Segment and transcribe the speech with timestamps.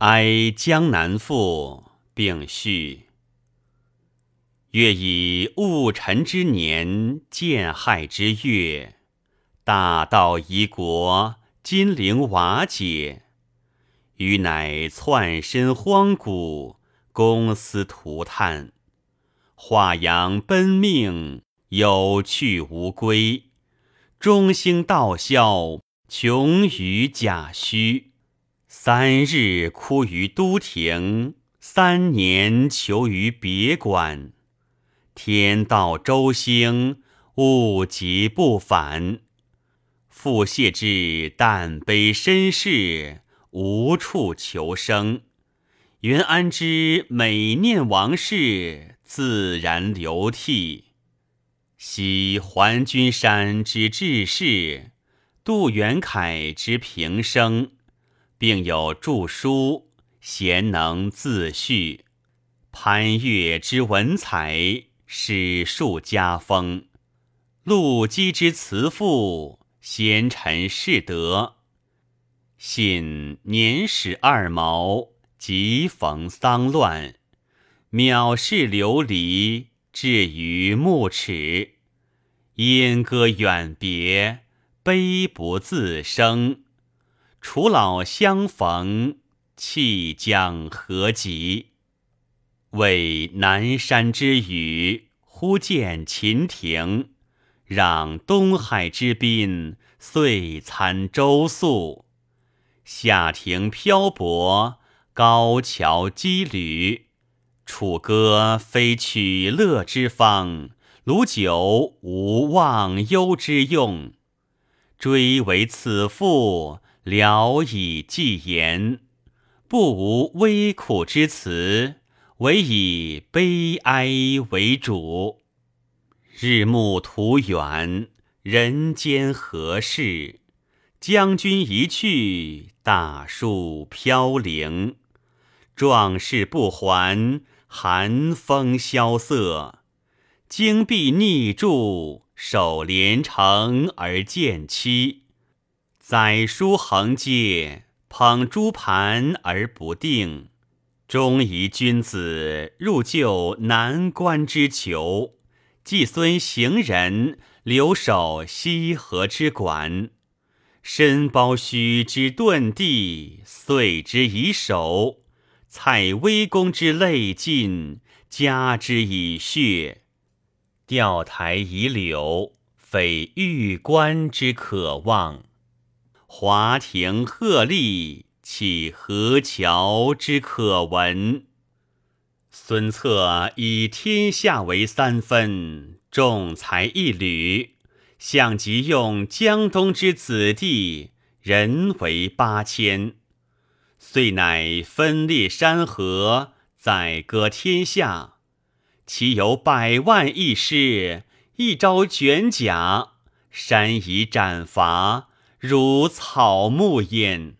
[0.00, 3.08] 哀江南赋，并序。
[4.70, 8.94] 月以戊辰之年，建亥之月，
[9.62, 13.24] 大道夷国，金陵瓦解。
[14.16, 16.76] 余乃窜身荒谷，
[17.12, 18.72] 公私涂炭。
[19.54, 23.50] 华阳奔命，有去无归。
[24.18, 28.09] 中兴道消，穷于假虚。
[28.82, 34.32] 三日哭于都亭，三年求于别馆。
[35.14, 37.02] 天道周兴，
[37.34, 39.20] 物极不返。
[40.08, 45.24] 复谢之但悲身世，无处求生。
[46.00, 50.94] 云安知每念往事，自然流涕。
[51.76, 54.92] 昔还君山之志士，
[55.44, 57.72] 杜元凯之平生，
[58.40, 62.06] 并有著书，贤能自序。
[62.72, 64.84] 潘岳之文采。
[65.12, 66.86] 史述家风，
[67.64, 71.56] 陆机之辞赋，贤臣士德。
[72.56, 77.16] 信年始二毛，即逢丧乱，
[77.90, 81.72] 藐视流离，至于暮齿。
[82.54, 84.44] 莺歌远别，
[84.84, 86.62] 悲不自生。
[87.40, 89.16] 楚老相逢，
[89.56, 91.68] 弃将何及？
[92.72, 97.06] 为南山之雨，忽见秦庭；
[97.64, 102.04] 让东海之滨，遂参周粟。
[102.84, 104.78] 下庭漂泊，
[105.14, 107.06] 高桥羁旅。
[107.64, 110.70] 楚歌非取乐之方，
[111.04, 114.12] 鲁酒无忘忧之用。
[114.98, 119.00] 追为此赋，聊以寄言，
[119.66, 121.96] 不无微苦之词。
[122.38, 124.08] 唯以悲哀
[124.50, 125.42] 为主。
[126.30, 128.08] 日暮途远，
[128.42, 130.40] 人间何事？
[130.98, 134.96] 将军一去，大树飘零。
[135.76, 139.80] 壮士不还，寒风萧瑟。
[140.48, 145.24] 荆壁逆柱，守连城而见期。
[146.10, 150.48] 载书横阶，捧珠盘而不定。
[151.06, 155.34] 忠仪君子入就难关之囚，
[155.84, 160.10] 季孙行人留守西河之馆，
[160.82, 165.20] 申包胥之遁地，遂之以首；
[165.68, 170.02] 蔡威公之泪尽，加之以血。
[170.88, 175.44] 钓台以柳，匪玉关之可望；
[176.32, 178.22] 华亭鹤唳。
[178.40, 181.44] 岂河桥之可闻？
[182.52, 187.74] 孙策以天下为三分，重才一旅，
[188.16, 191.10] 项籍用江东之子弟，
[191.42, 193.16] 人为八千，
[193.98, 198.34] 遂乃分裂山河，载歌天下。
[199.04, 201.24] 其有百万义师，
[201.56, 203.14] 一朝卷甲，
[203.50, 205.29] 山夷斩伐，
[205.62, 207.56] 如草木焉。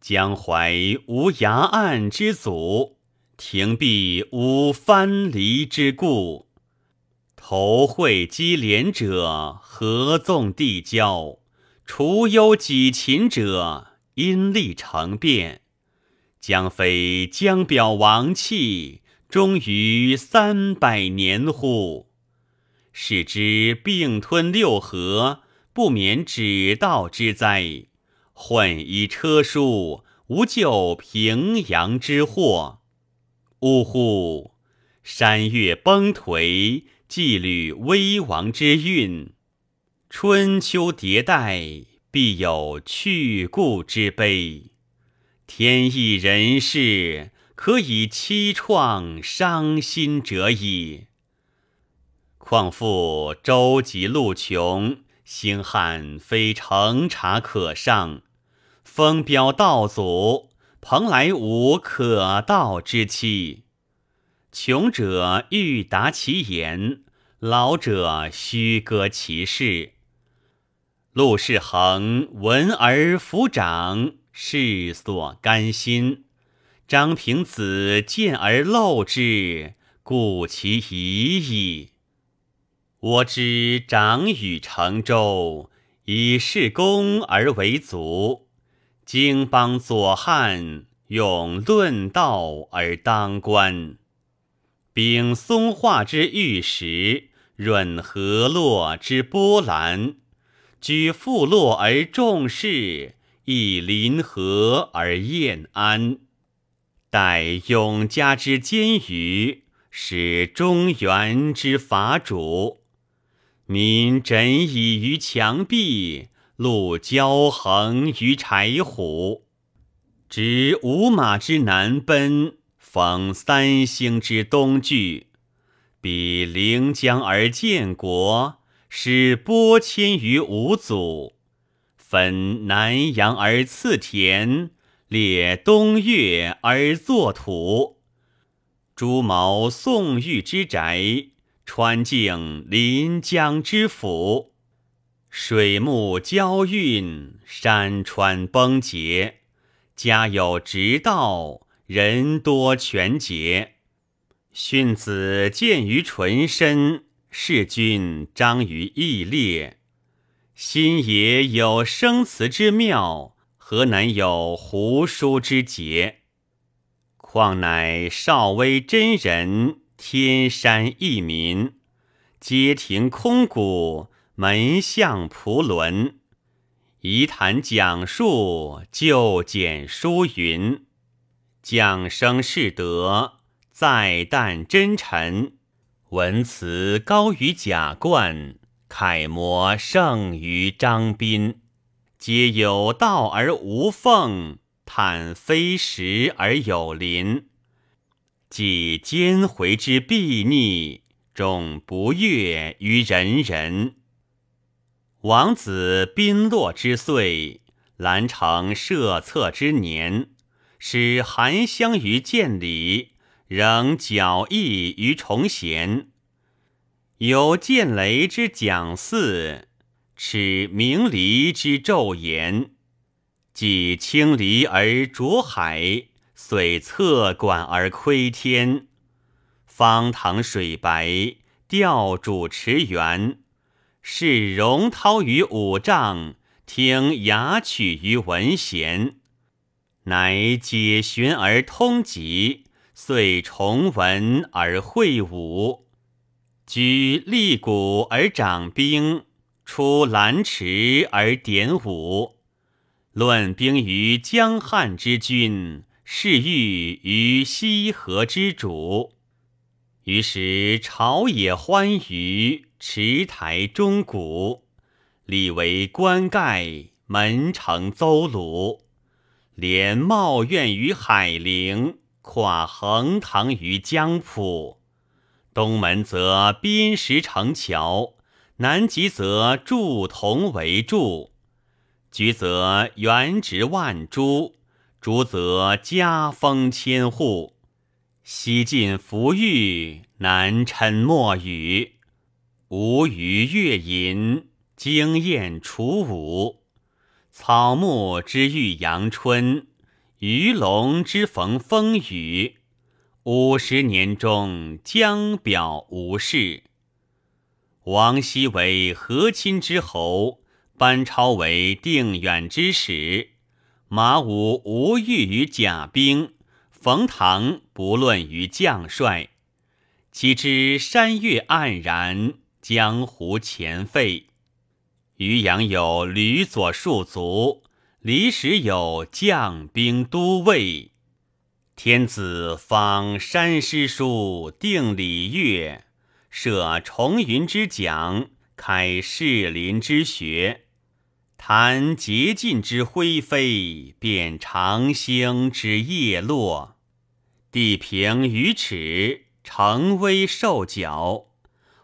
[0.00, 0.74] 江淮
[1.06, 2.96] 无崖岸之阻，
[3.36, 6.48] 亭壁无藩篱之固。
[7.36, 11.38] 投会稽连者，合纵递交；
[11.84, 15.60] 除忧己勤者，因利成变。
[16.40, 22.08] 将非江表王气，终于三百年乎？
[22.92, 25.42] 使之并吞六合，
[25.76, 27.84] 不免止道之灾。
[28.32, 32.80] 混一车书，无救平阳之祸。
[33.60, 34.52] 呜呼！
[35.02, 39.34] 山岳崩颓，纪律危亡之运。
[40.08, 44.70] 春秋迭代，必有去故之悲。
[45.46, 51.08] 天意人事，可以凄怆伤心者矣。
[52.38, 58.22] 况复舟楫路穷，星汉非乘茶可上。
[58.84, 60.50] 风飙道阻，
[60.80, 63.64] 蓬莱无可到之期。
[64.52, 67.02] 穷者欲达其言，
[67.40, 69.94] 老者须歌其事。
[71.12, 76.22] 陆士衡闻而抚掌，世所甘心；
[76.86, 79.74] 张平子见而陋之，
[80.04, 81.95] 故其已矣。
[83.06, 85.70] 我知长与成周，
[86.06, 88.48] 以事功而为足。
[89.04, 93.96] 经邦左汉，用论道而当官。
[94.92, 100.16] 秉松化之玉石，润河洛之波澜。
[100.80, 103.14] 举富洛而重士，
[103.44, 106.18] 以临河而宴安。
[107.08, 109.62] 待永嘉之监余，
[109.92, 112.82] 使中原之法主。
[113.66, 119.44] 民枕倚于墙壁，路交横于柴虎。
[120.28, 125.26] 执五马之南奔，逢三星之东聚。
[126.00, 128.58] 比临江而建国，
[128.88, 131.34] 使播迁于五祖。
[131.96, 134.70] 分南阳而赐田。
[135.08, 137.98] 列东岳而作土，
[138.96, 141.28] 朱毛宋玉之宅，
[141.66, 144.54] 川境临江之府，
[145.28, 149.40] 水木交运，山川崩竭，
[149.96, 153.74] 家有直道，人多全节。
[154.52, 159.78] 训子见于纯身，事君彰于义烈。
[160.54, 163.36] 心也有生辞之妙。
[163.58, 166.20] 何难有胡书之节？
[167.16, 171.74] 况乃少微真人，天山一民，
[172.38, 176.18] 街亭空谷，门巷仆伦，
[177.00, 180.84] 仪谈讲述，就简书云，
[181.62, 183.38] 讲生士德，
[183.72, 185.54] 再旦真臣，
[186.10, 188.56] 文辞高于贾冠，
[188.88, 191.62] 楷模胜于张斌。
[192.18, 197.46] 皆有道而无奉，叹非时而有邻。
[198.56, 201.02] 既奸回之必逆，
[201.34, 203.96] 众不悦于人人。
[205.20, 207.60] 王子宾落之岁，
[207.98, 210.30] 兰城设策之年，
[210.78, 213.10] 使韩香于建礼，
[213.46, 216.08] 仍矫意于崇贤。
[217.18, 219.68] 有见雷之讲祀。
[220.16, 222.70] 耻明离之昼言，
[223.52, 226.06] 既清离而浊海，
[226.48, 228.86] 遂侧管而窥天。
[229.66, 231.34] 方塘水白，
[231.66, 233.40] 钓主持圆，
[234.00, 239.16] 视荣涛于五丈，听雅曲于文弦。
[240.04, 245.88] 乃解玄而通极，遂重文而会武，
[246.64, 249.24] 居立鼓而掌兵。
[249.64, 252.36] 出兰池而点武，
[253.10, 259.14] 论兵于江汉之君，是欲于西河之主。
[260.04, 264.62] 于是朝野欢娱，池台钟鼓，
[265.24, 268.84] 立为官盖，门城邹鲁，
[269.56, 274.78] 连茂苑于海陵，跨横塘于江浦。
[275.52, 278.14] 东门则滨石城桥。
[278.58, 281.32] 南极则筑铜为柱，
[282.12, 284.55] 橘则原植万株，
[285.06, 287.54] 竹则家风千户。
[288.24, 291.92] 西晋浮玉，南陈墨雨，
[292.70, 296.64] 吴虞乐吟，惊艳楚舞。
[297.30, 299.68] 草木之遇阳春，
[300.18, 302.56] 鱼龙之逢风雨。
[303.22, 306.64] 五十年中，江表无事。
[307.84, 310.40] 王羲为和亲之侯，
[310.76, 313.35] 班超为定远之使，
[313.88, 316.32] 马武无欲于甲兵，
[316.72, 319.28] 冯唐不论于将帅。
[320.10, 324.26] 岂知山岳黯然，江湖前废。
[325.18, 327.62] 渔阳有吕左戍卒，
[328.00, 330.90] 离石有将兵都尉。
[331.76, 335.84] 天子方山师书，定礼乐。
[336.28, 340.65] 设重云之讲，开士林之学，
[341.48, 346.74] 谈洁尽之灰飞，辨长星之叶落。
[347.52, 351.26] 地平于尺，城威受角。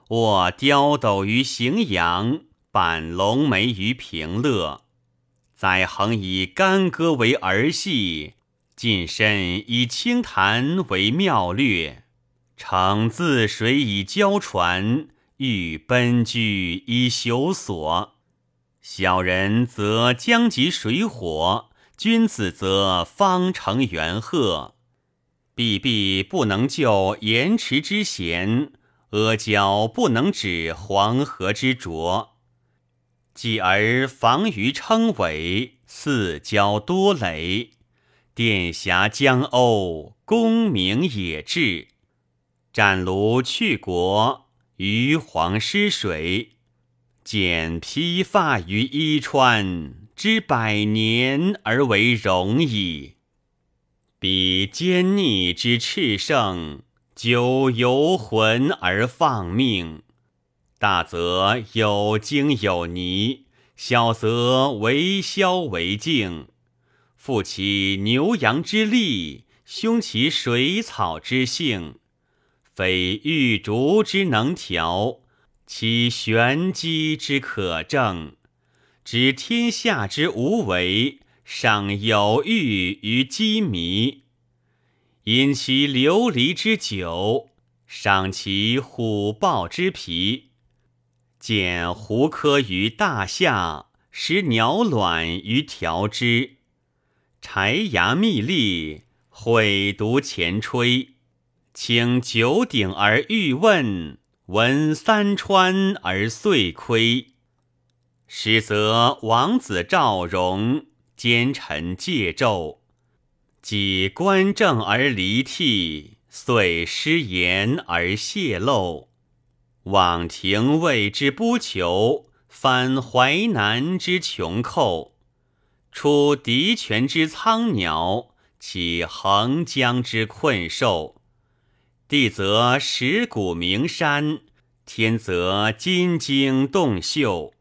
[0.09, 2.41] 卧雕斗于荥阳，
[2.73, 4.83] 板龙眉于平乐。
[5.55, 8.33] 载衡以干戈为儿戏，
[8.75, 12.03] 近身以清谈为妙略。
[12.57, 18.12] 乘自水以交船，欲奔居以朽所。
[18.83, 24.75] 小人则将及水火，君子则方成元赫。
[25.55, 28.73] 必必不能救盐池之咸，
[29.11, 32.31] 阿胶不能止黄河之浊。
[33.35, 37.71] 继而防于称尾，四交多累，
[38.35, 41.89] 殿辖江鸥，功名也至。
[42.73, 44.47] 斩庐去国，
[44.77, 46.57] 余黄失水。
[47.25, 53.15] 剪披发于衣川，知百年而为荣矣。
[54.19, 56.83] 彼奸逆之炽盛，
[57.15, 60.03] 久游魂而放命。
[60.81, 66.49] 大则有精有泥，小则为消为静。
[67.17, 72.01] 负其牛羊之力，凶其水草之性，
[72.75, 75.21] 非玉竹之能调，
[75.67, 78.37] 其玄机之可证。
[79.05, 84.23] 知天下之无为，尚有欲于机迷；
[85.25, 87.49] 饮其琉璃之酒，
[87.87, 90.51] 赏其虎豹之皮。
[91.41, 96.59] 见狐科于大夏，食鸟卵于条之；
[97.41, 101.15] 柴牙密利，毁毒前吹。
[101.75, 107.29] 请九鼎而欲问，闻三川而遂亏。
[108.27, 112.79] 实则王子赵荣，奸臣借纣，
[113.63, 119.11] 即官政而离替，遂失言而泄露。
[119.85, 125.13] 往廷尉之不求，反淮南之穷寇；
[125.93, 131.22] 出敌权之苍鸟，起横江之困兽。
[132.13, 134.41] 地则石谷名山，
[134.85, 137.55] 天则金睛洞秀。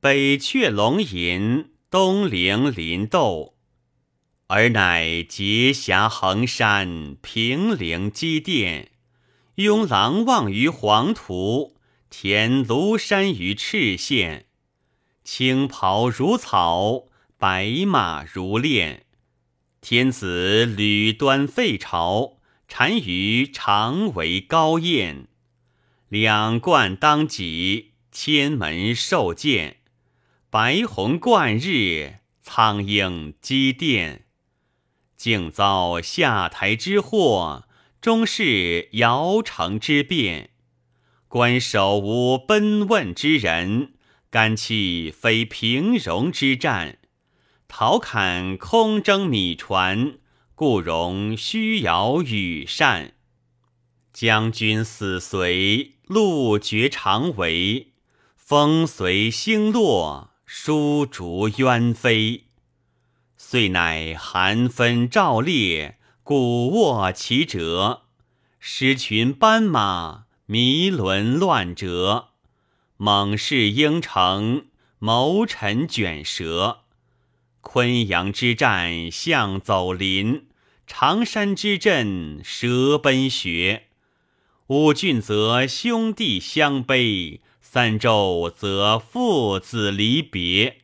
[0.00, 3.54] 北阙龙吟，东陵麟斗，
[4.48, 8.90] 而乃结峡衡山，平陵积电。
[9.54, 11.78] 拥狼望于黄土，
[12.10, 14.44] 填庐山于赤县。
[15.24, 17.06] 青袍如草，
[17.38, 19.06] 白马如练。
[19.80, 22.36] 天子履端废朝，
[22.76, 25.28] 单于常为高宴。
[26.08, 29.76] 两冠当戟，千门受剑。
[30.50, 34.24] 白虹贯日，苍鹰击电。
[35.16, 37.68] 竟遭下台之祸。
[38.00, 40.50] 终是尧城之变，
[41.28, 43.92] 官守无奔问之人，
[44.30, 46.98] 干气非平戎之战。
[47.68, 50.18] 陶侃空征米船，
[50.54, 53.14] 故容虚摇羽扇。
[54.12, 57.94] 将军死随，路绝长围。
[58.36, 62.44] 风随星落，书竹鸢飞。
[63.36, 65.98] 遂乃寒分照烈。
[66.22, 68.04] 鼓卧其折，
[68.58, 72.28] 狮群斑马，迷轮乱折。
[72.96, 74.68] 猛士应城，
[74.98, 76.83] 谋臣卷舌。
[77.64, 80.42] 昆阳之战，象走林；
[80.86, 83.88] 常山之阵，蛇奔穴。
[84.68, 90.82] 五郡则兄弟相悲，三州则父子离别。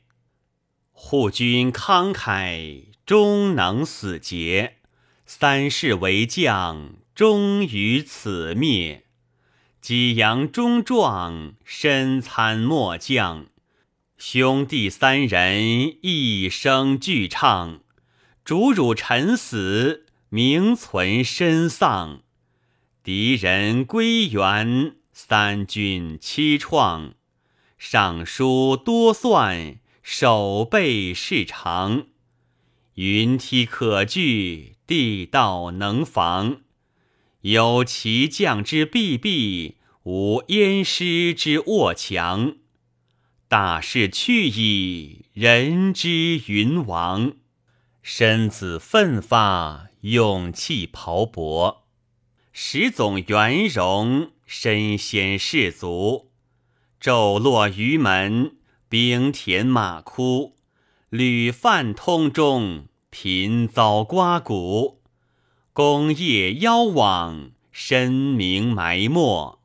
[0.90, 4.78] 护军慷慨，终能死节。
[5.24, 9.02] 三世为将，终于此灭；
[9.80, 13.46] 济阳中壮，身参末将。
[14.22, 17.80] 兄弟三人，一声俱唱。
[18.44, 22.20] 主辱臣死，名存身丧。
[23.02, 27.12] 敌人归元，三军凄怆。
[27.78, 32.08] 尚书多算，守备事长。
[32.96, 34.76] 云梯可据。
[34.86, 36.60] 地道能防，
[37.40, 42.56] 有骑将之避避，无燕师之卧墙。
[43.50, 47.32] 大势去矣，人之云亡。
[48.00, 51.78] 身子奋发，勇气磅礴。
[52.52, 56.30] 始总圆融，身先士卒。
[57.00, 58.54] 骤落于门，
[58.88, 60.54] 兵填马窟，
[61.08, 62.86] 屡犯通中。
[63.10, 65.02] 频遭刮骨，
[65.72, 69.58] 功业夭亡，身名埋没。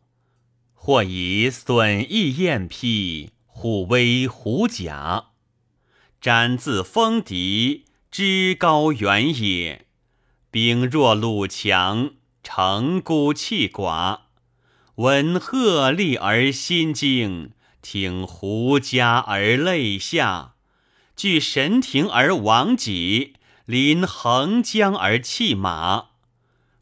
[0.74, 5.28] 或以损益厌辟，虎威虎甲，
[6.20, 9.88] 斩自封敌，知高远也。
[10.52, 12.12] 兵弱鲁强，
[12.44, 14.20] 城孤气寡。
[14.96, 20.56] 闻鹤唳而心惊，听胡笳而泪下。
[21.16, 23.36] 据神庭而亡己，
[23.66, 26.08] 临横江而弃马，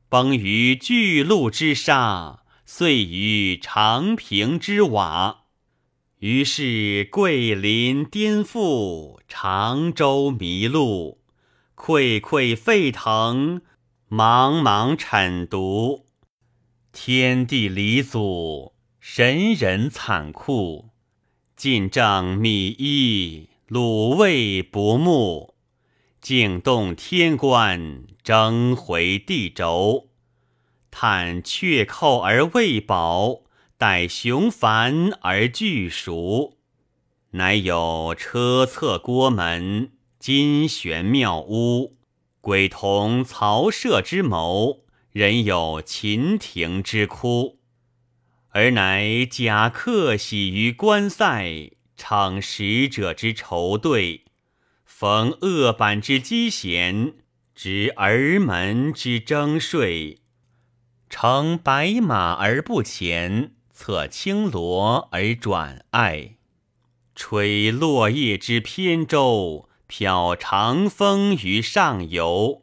[0.10, 5.43] 崩于巨鹿之沙，碎于长平之瓦。
[6.24, 11.20] 于是桂林颠覆，常州迷路，
[11.76, 13.62] 溃溃沸腾，
[14.10, 16.06] 茫茫铲毒。
[16.94, 20.92] 天地离祖，神人惨酷。
[21.58, 25.56] 晋正米衣，鲁卫不睦。
[26.22, 30.08] 惊动天官，征回地轴。
[30.90, 33.42] 叹却寇而未保，
[33.78, 36.58] 待雄繁而惧蜀。
[37.32, 41.98] 乃有车侧郭门，金悬庙屋。
[42.40, 47.60] 鬼同曹舍之谋，人有秦庭之哭。
[48.50, 54.26] 而乃假客喜于关塞，逞使者之仇对。
[54.86, 57.16] 逢恶板之积贤，
[57.56, 60.20] 执儿门之征税。
[61.10, 66.36] 乘白马而不前，策青罗而转爱。
[67.16, 72.62] 吹落叶之扁舟，漂长风于上游。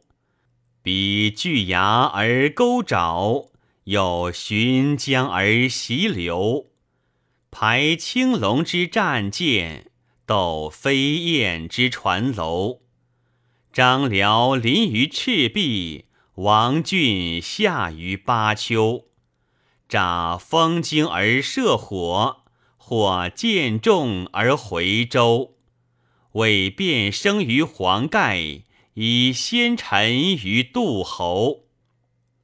[0.81, 3.49] 比巨崖而钩爪，
[3.83, 6.67] 有寻江而习流。
[7.51, 9.91] 排青龙之战舰，
[10.25, 12.79] 斗飞燕之船楼。
[13.73, 19.10] 张辽临于赤壁，王浚下于巴丘。
[19.91, 22.37] 诈风惊而射火。
[22.83, 25.53] 或见重而回舟，
[26.33, 28.63] 为变生于黄盖，
[28.95, 31.67] 以先臣于杜侯。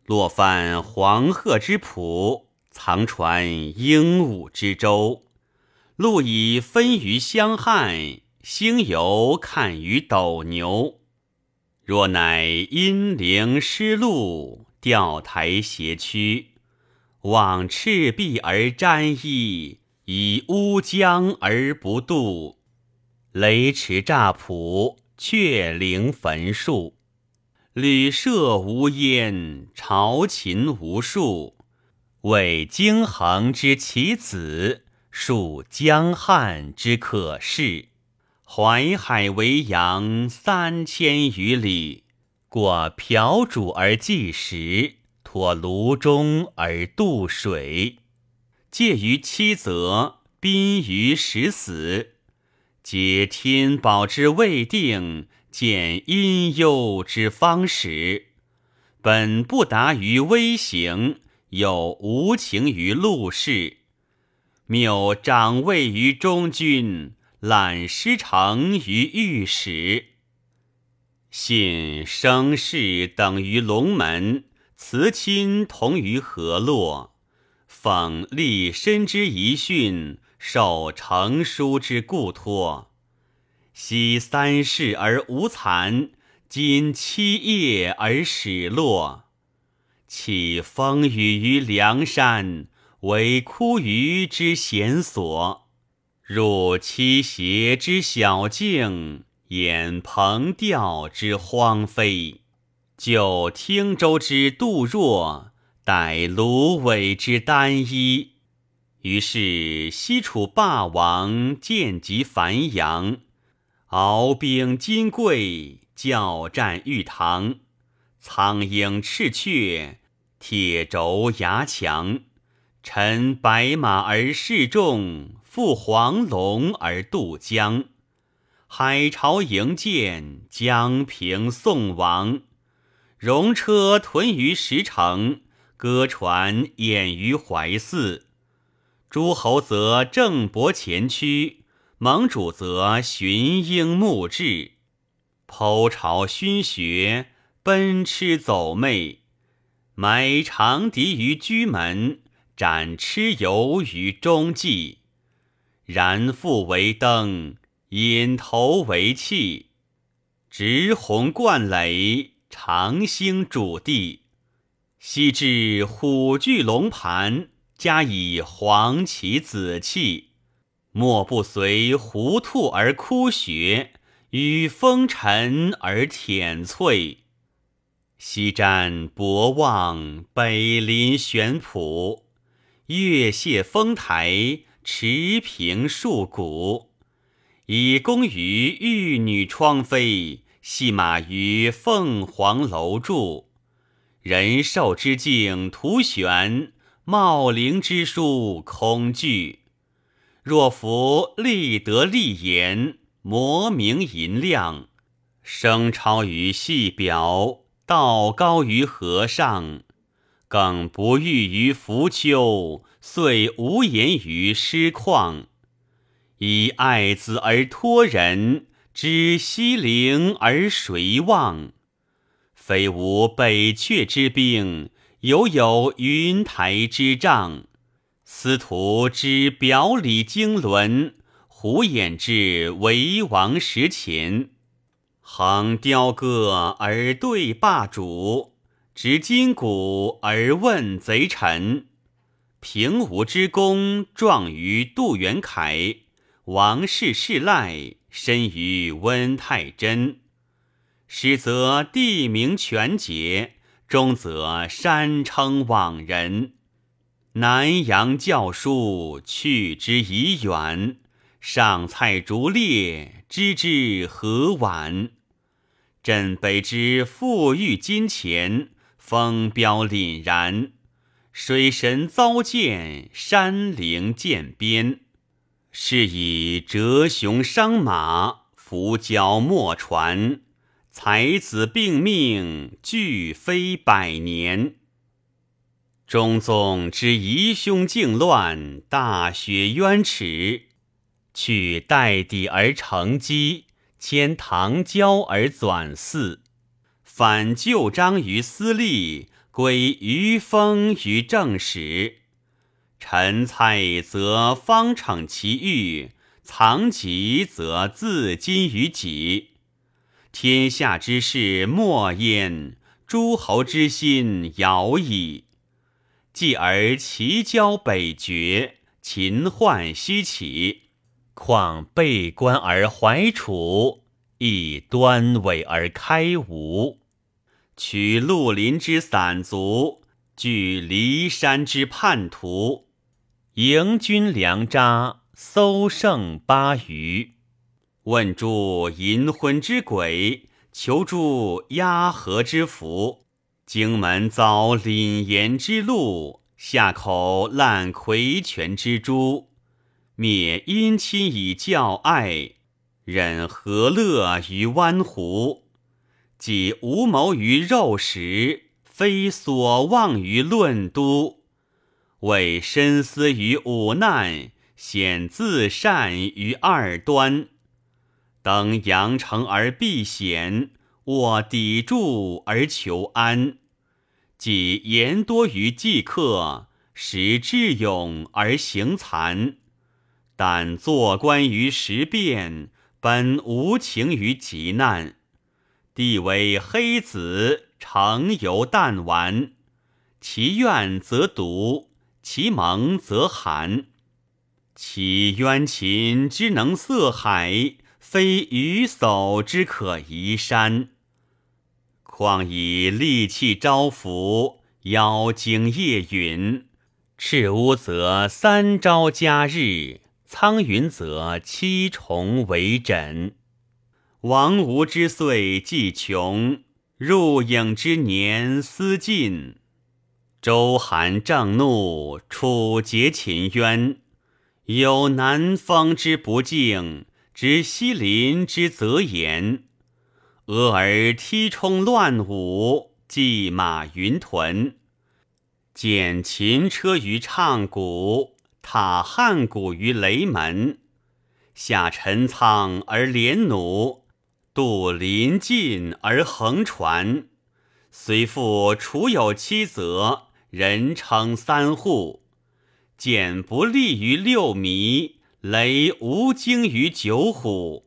[0.05, 5.25] 落泛黄鹤之浦，藏船鹦鹉之洲。
[5.97, 10.99] 路以分于相汉，星游看于斗牛。
[11.83, 16.51] 若乃阴灵失路，钓台斜曲，
[17.27, 19.79] 往赤壁而沾衣。
[20.05, 22.59] 以乌江而不渡，
[23.33, 26.95] 雷池乍浦，却灵焚树。
[27.73, 31.57] 旅舍无烟，朝秦无数。
[32.21, 37.89] 为京衡之其子，述江汉之可视。
[38.45, 42.05] 淮海为阳三千余里，
[42.47, 44.96] 过瓢渚而济时，
[45.37, 47.97] 托庐中而渡水。
[48.71, 52.13] 介于七则，宾于十死，
[52.81, 58.29] 皆天宝之未定，见阴幽之方始。
[59.03, 61.19] 本不达于微行，
[61.49, 63.77] 有无情于陆氏。
[64.65, 70.05] 谬长位于中军，揽师承于御史。
[71.29, 74.45] 信生事等于龙门，
[74.77, 77.15] 辞亲同于河洛。
[77.69, 82.91] 讽立身之遗训，受成书之故托。
[83.73, 86.11] 昔三世而无残，
[86.47, 89.25] 今七业而始落。
[90.07, 92.67] 起风雨于梁山，
[93.01, 95.67] 为枯鱼之闲所；
[96.23, 102.41] 入七邪之小径，掩蓬钓之荒飞。
[102.97, 105.51] 就汀州之杜若。
[105.85, 108.33] 逮芦苇之单衣，
[109.03, 113.19] 于是西楚霸王见及樊阳，
[113.85, 117.55] 敖兵金贵，教战玉堂，
[118.19, 119.99] 苍鹰赤雀，
[120.39, 122.19] 铁轴牙强。
[122.83, 127.85] 乘白马而示众，赴黄龙而渡江。
[128.67, 132.41] 海潮迎舰，江平送王。
[133.19, 135.41] 戎车屯于石城。
[135.77, 138.25] 歌船掩于怀寺，
[139.11, 141.65] 诸侯则正伯前驱，
[141.99, 144.71] 盟主则寻鹰牧志，
[145.47, 147.27] 剖巢熏穴，
[147.61, 149.19] 奔驰走媚，
[149.93, 152.21] 埋长笛于居门，
[152.55, 155.01] 斩蚩尤于中际，
[155.85, 157.57] 燃腹为灯，
[157.89, 159.67] 引头为器，
[160.49, 164.23] 直鸿贯垒，长星主地。
[164.99, 170.31] 昔至虎踞龙盘，加以黄旗紫气，
[170.91, 173.93] 莫不随狐兔而枯穴，
[174.31, 177.19] 与风尘而舔翠。
[178.17, 182.23] 西瞻博望，北临玄圃，
[182.87, 186.89] 月泄峰台，池平树谷，
[187.67, 193.47] 以供于玉女窗扉，戏马于凤凰楼柱。
[194.21, 196.73] 人寿之境图玄，
[197.05, 199.59] 茂陵之书空惧。
[200.43, 204.89] 若夫立德立言，摩明银亮，
[205.41, 209.83] 声超于细表，道高于和上，
[210.49, 215.45] 更不遇于浮丘，遂无言于诗旷。
[216.39, 218.65] 以爱子而托人，
[218.99, 221.71] 知西陵而谁望？
[222.55, 227.65] 非吾北阙之兵，犹有云台之仗。
[228.23, 231.13] 司徒之表里经纶，
[231.47, 234.53] 胡偃之为王时秦。
[235.21, 238.55] 横雕戈而对霸主，
[238.95, 241.85] 执金鼓而问贼臣。
[242.59, 245.97] 平吴之功，壮于杜元凯；
[246.45, 250.19] 王室世赖，身于温太真。
[251.07, 253.53] 始则地名全节，
[253.87, 256.53] 终则山称往人。
[257.33, 260.97] 南阳教书，去之已远；
[261.39, 265.11] 上蔡逐猎，知之何晚？
[266.01, 270.71] 镇北之富裕金钱，风标凛然；
[271.31, 275.01] 水神遭见，山陵见边。
[275.79, 280.41] 是以折雄伤马，伏蛟没船，
[280.89, 284.77] 才子并命，俱非百年。
[286.07, 290.63] 中宗之疑凶靖乱，大雪冤耻，
[291.35, 293.65] 去代底而成基，
[293.99, 296.41] 迁唐郊而转祀，
[297.03, 302.15] 反旧章于私立，归余风于正史。
[302.99, 306.11] 臣蔡则方逞其欲，
[306.43, 309.51] 藏疾则自矜于己。
[310.31, 315.45] 天下之事莫焉，诸侯之心摇矣。
[316.33, 320.89] 继而齐交北绝，秦患西起，
[321.33, 324.03] 况背关而怀楚，
[324.37, 326.99] 亦端尾而开吴，
[327.75, 330.03] 取陆林之散卒，
[330.35, 332.86] 据骊山之叛徒，
[333.57, 337.37] 迎军粮渣，搜胜巴渝，
[338.03, 343.25] 问诸淫昏之鬼，求助压河之福。
[343.65, 349.49] 荆门遭凛炎之戮，下口滥魁权之珠，
[350.15, 352.51] 灭姻亲以教爱，
[353.05, 355.63] 忍何乐于湾湖？
[356.37, 361.37] 既无谋于肉食，非所望于论都。
[362.21, 367.47] 为深思于五难，显自善于二端。
[368.41, 370.71] 登阳城而避险。
[371.05, 373.59] 卧砥柱而求安，
[374.37, 379.55] 既言多于计客，使智勇而行残。
[380.35, 385.15] 但做官于时变，本无情于急难。
[385.95, 389.53] 地为黑子，常游弹丸。
[390.19, 391.86] 其怨则毒，
[392.29, 393.85] 其蒙则寒。
[394.75, 400.89] 其冤禽之能色海，非鱼叟之可移山。
[402.03, 406.65] 况以利器招福，邀景夜云。
[407.17, 413.35] 赤乌则三朝加日，苍云则七重为枕。
[414.19, 416.61] 王吴之岁既穷，
[416.97, 419.55] 入影之年思尽。
[420.47, 423.97] 周韩正怒，楚结秦冤。
[424.63, 429.65] 有南方之不敬，知西林之则言。
[430.45, 434.77] 俄而踢冲乱舞，骑马云屯，
[435.73, 440.77] 见秦车于唱鼓，踏汉鼓于雷门。
[441.55, 444.05] 下陈仓而连弩，
[444.53, 447.27] 渡临晋而横船。
[447.91, 452.23] 虽复楚有七则，人称三户。
[452.97, 457.85] 见不利于六迷，雷无惊于九虎。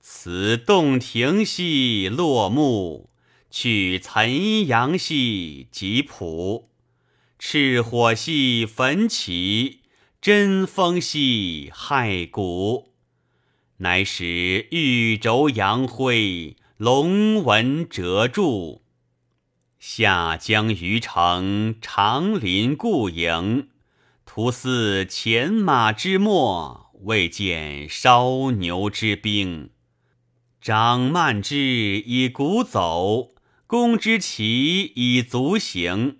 [0.00, 3.10] 此洞庭兮落木，
[3.50, 6.70] 去岑阳兮吉浦，
[7.38, 9.80] 赤火兮焚起，
[10.20, 12.94] 真风兮害谷。
[13.78, 18.81] 乃使玉轴扬辉，龙纹折柱。
[19.84, 23.70] 下江于城，长林固营，
[24.24, 29.70] 徒似前马之末，未见烧牛之兵。
[30.60, 33.34] 长慢之以鼓走，
[33.66, 36.18] 攻之骑以足行。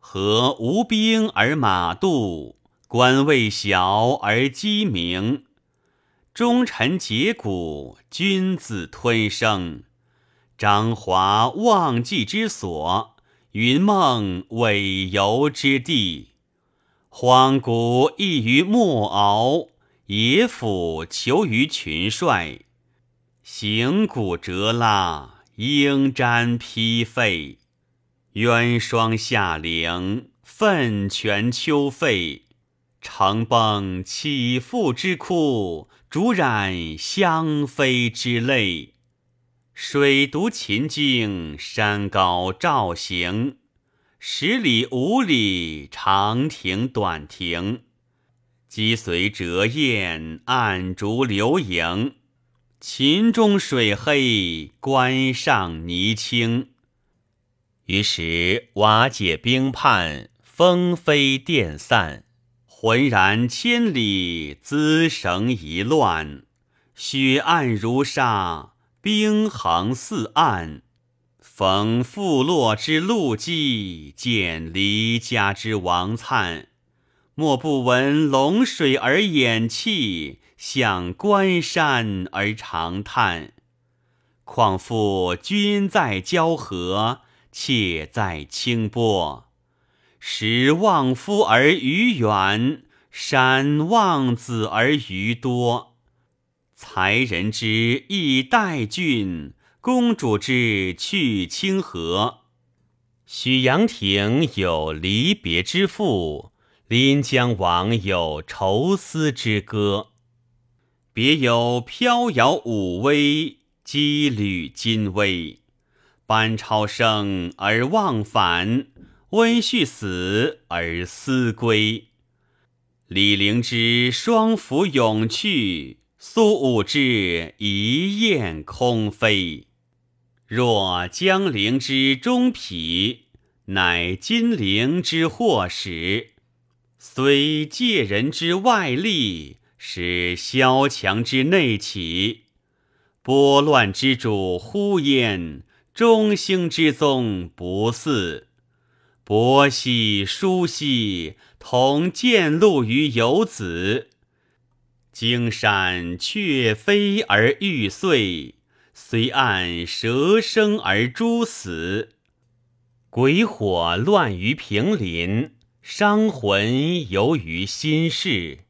[0.00, 2.58] 何无兵而马度？
[2.88, 5.44] 官位小而机明。
[6.34, 9.84] 忠臣节骨，君子吞声。
[10.62, 13.16] 张华忘记之所，
[13.50, 16.34] 云梦委游之地。
[17.08, 19.66] 荒谷异于莫敖，
[20.06, 22.60] 野府求于群帅。
[23.42, 27.58] 行骨折拉，应瞻披费。
[28.34, 32.42] 鸳霜下岭，奋泉秋沸。
[33.00, 38.91] 城崩起复之哭，竹染香妃之泪。
[39.74, 43.56] 水独秦径，山高照行。
[44.18, 47.84] 十里五里，长亭短亭。
[48.68, 52.16] 击随折雁，暗烛流萤。
[52.80, 56.72] 秦中水黑，关上泥青。
[57.86, 62.24] 于是瓦解兵叛，风飞电散。
[62.66, 66.42] 浑然千里，滋绳一乱，
[66.94, 68.71] 血暗如沙，
[69.02, 70.82] 兵横四岸。
[71.40, 76.66] 逢复落之陆绩，见离家之王粲。
[77.34, 83.54] 莫不闻龙水而掩泣，向关山而长叹。
[84.44, 89.48] 况复君在交河，妾在清波。
[90.20, 95.91] 时望夫而鱼远，山望子而鱼多。
[96.84, 102.40] 才人之意待郡，公主之去清河。
[103.24, 106.50] 许阳亭有离别之赋，
[106.88, 110.08] 临江王有愁思之歌。
[111.12, 115.60] 别有飘摇武威，羁旅金威。
[116.26, 118.88] 班超生而忘返。
[119.30, 122.08] 温煦死而思归，
[123.06, 129.66] 李陵之双服永去，苏武之一雁空飞。
[130.46, 133.22] 若江陵之中匹，
[133.64, 136.34] 乃金陵之祸始。
[136.96, 142.42] 虽借人之外力，使萧墙之内起。
[143.20, 148.44] 拨乱之主呼焉，中兴之宗不嗣。
[149.24, 154.10] 伯兮叔兮，同见禄于游子。
[155.12, 158.54] 荆山却飞而欲碎，
[158.94, 162.14] 虽岸蛇生而诸死。
[163.10, 168.60] 鬼火乱于平林，伤魂游于心事。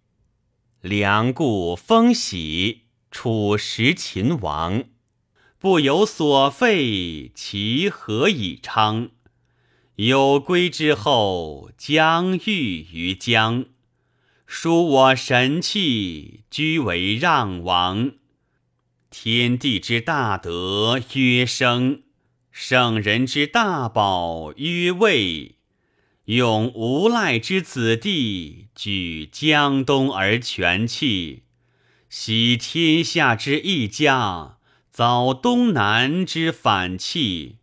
[0.81, 4.83] 良故风喜，楚时秦王，
[5.61, 9.11] 不有所废，其何以昌？
[9.95, 13.67] 有归之后，将欲于江。
[14.55, 18.13] 属我神器，居为让王。
[19.09, 22.03] 天地之大德曰生，
[22.51, 25.57] 圣人之大宝曰位。
[26.27, 31.45] 用无赖之子弟，举江东而全弃；
[32.11, 34.59] 惜天下之一家，
[34.91, 37.57] 遭东南之反气。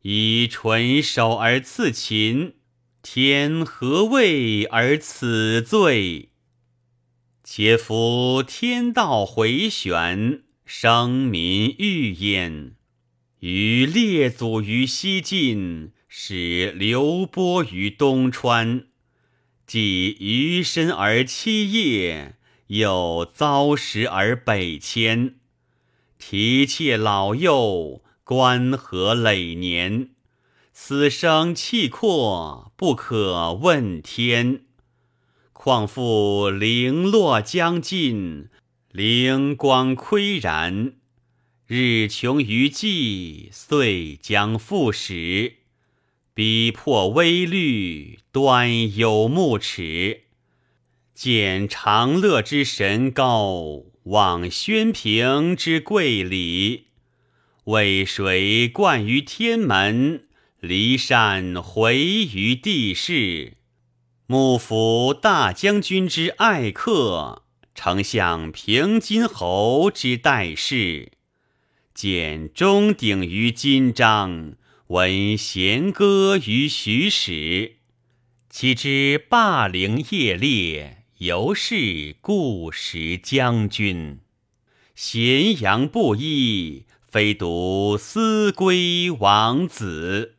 [0.00, 2.54] 以纯手而刺秦，
[3.02, 6.30] 天何畏而此罪？
[7.44, 12.74] 且夫天道回旋，生民欲焉。
[13.40, 18.86] 于列祖于西晋，使流波于东川，
[19.66, 22.34] 既余身而七业，
[22.66, 25.36] 又遭时而北迁，
[26.18, 28.02] 提妾老幼。
[28.24, 30.10] 关河累年，
[30.80, 34.60] 死生契阔，不可问天。
[35.52, 38.48] 况复零落将尽，
[38.92, 40.92] 灵光岿然。
[41.66, 45.56] 日穷于际，岁将复始。
[46.32, 50.22] 逼迫微虑，端有目齿。
[51.12, 56.86] 见长乐之神高，望宣平之贵礼。
[57.64, 60.27] 为谁冠于天门？
[60.60, 63.58] 骊山回于地势。
[64.26, 67.44] 幕府大将军之爱客，
[67.76, 71.12] 丞相平津侯之待事。
[71.94, 74.56] 见钟鼎于金章，
[74.88, 77.76] 闻弦歌于徐史。
[78.50, 84.18] 岂知霸陵夜猎，犹是故时将军。
[84.96, 86.86] 咸阳布衣。
[87.10, 90.34] 非独思归王子。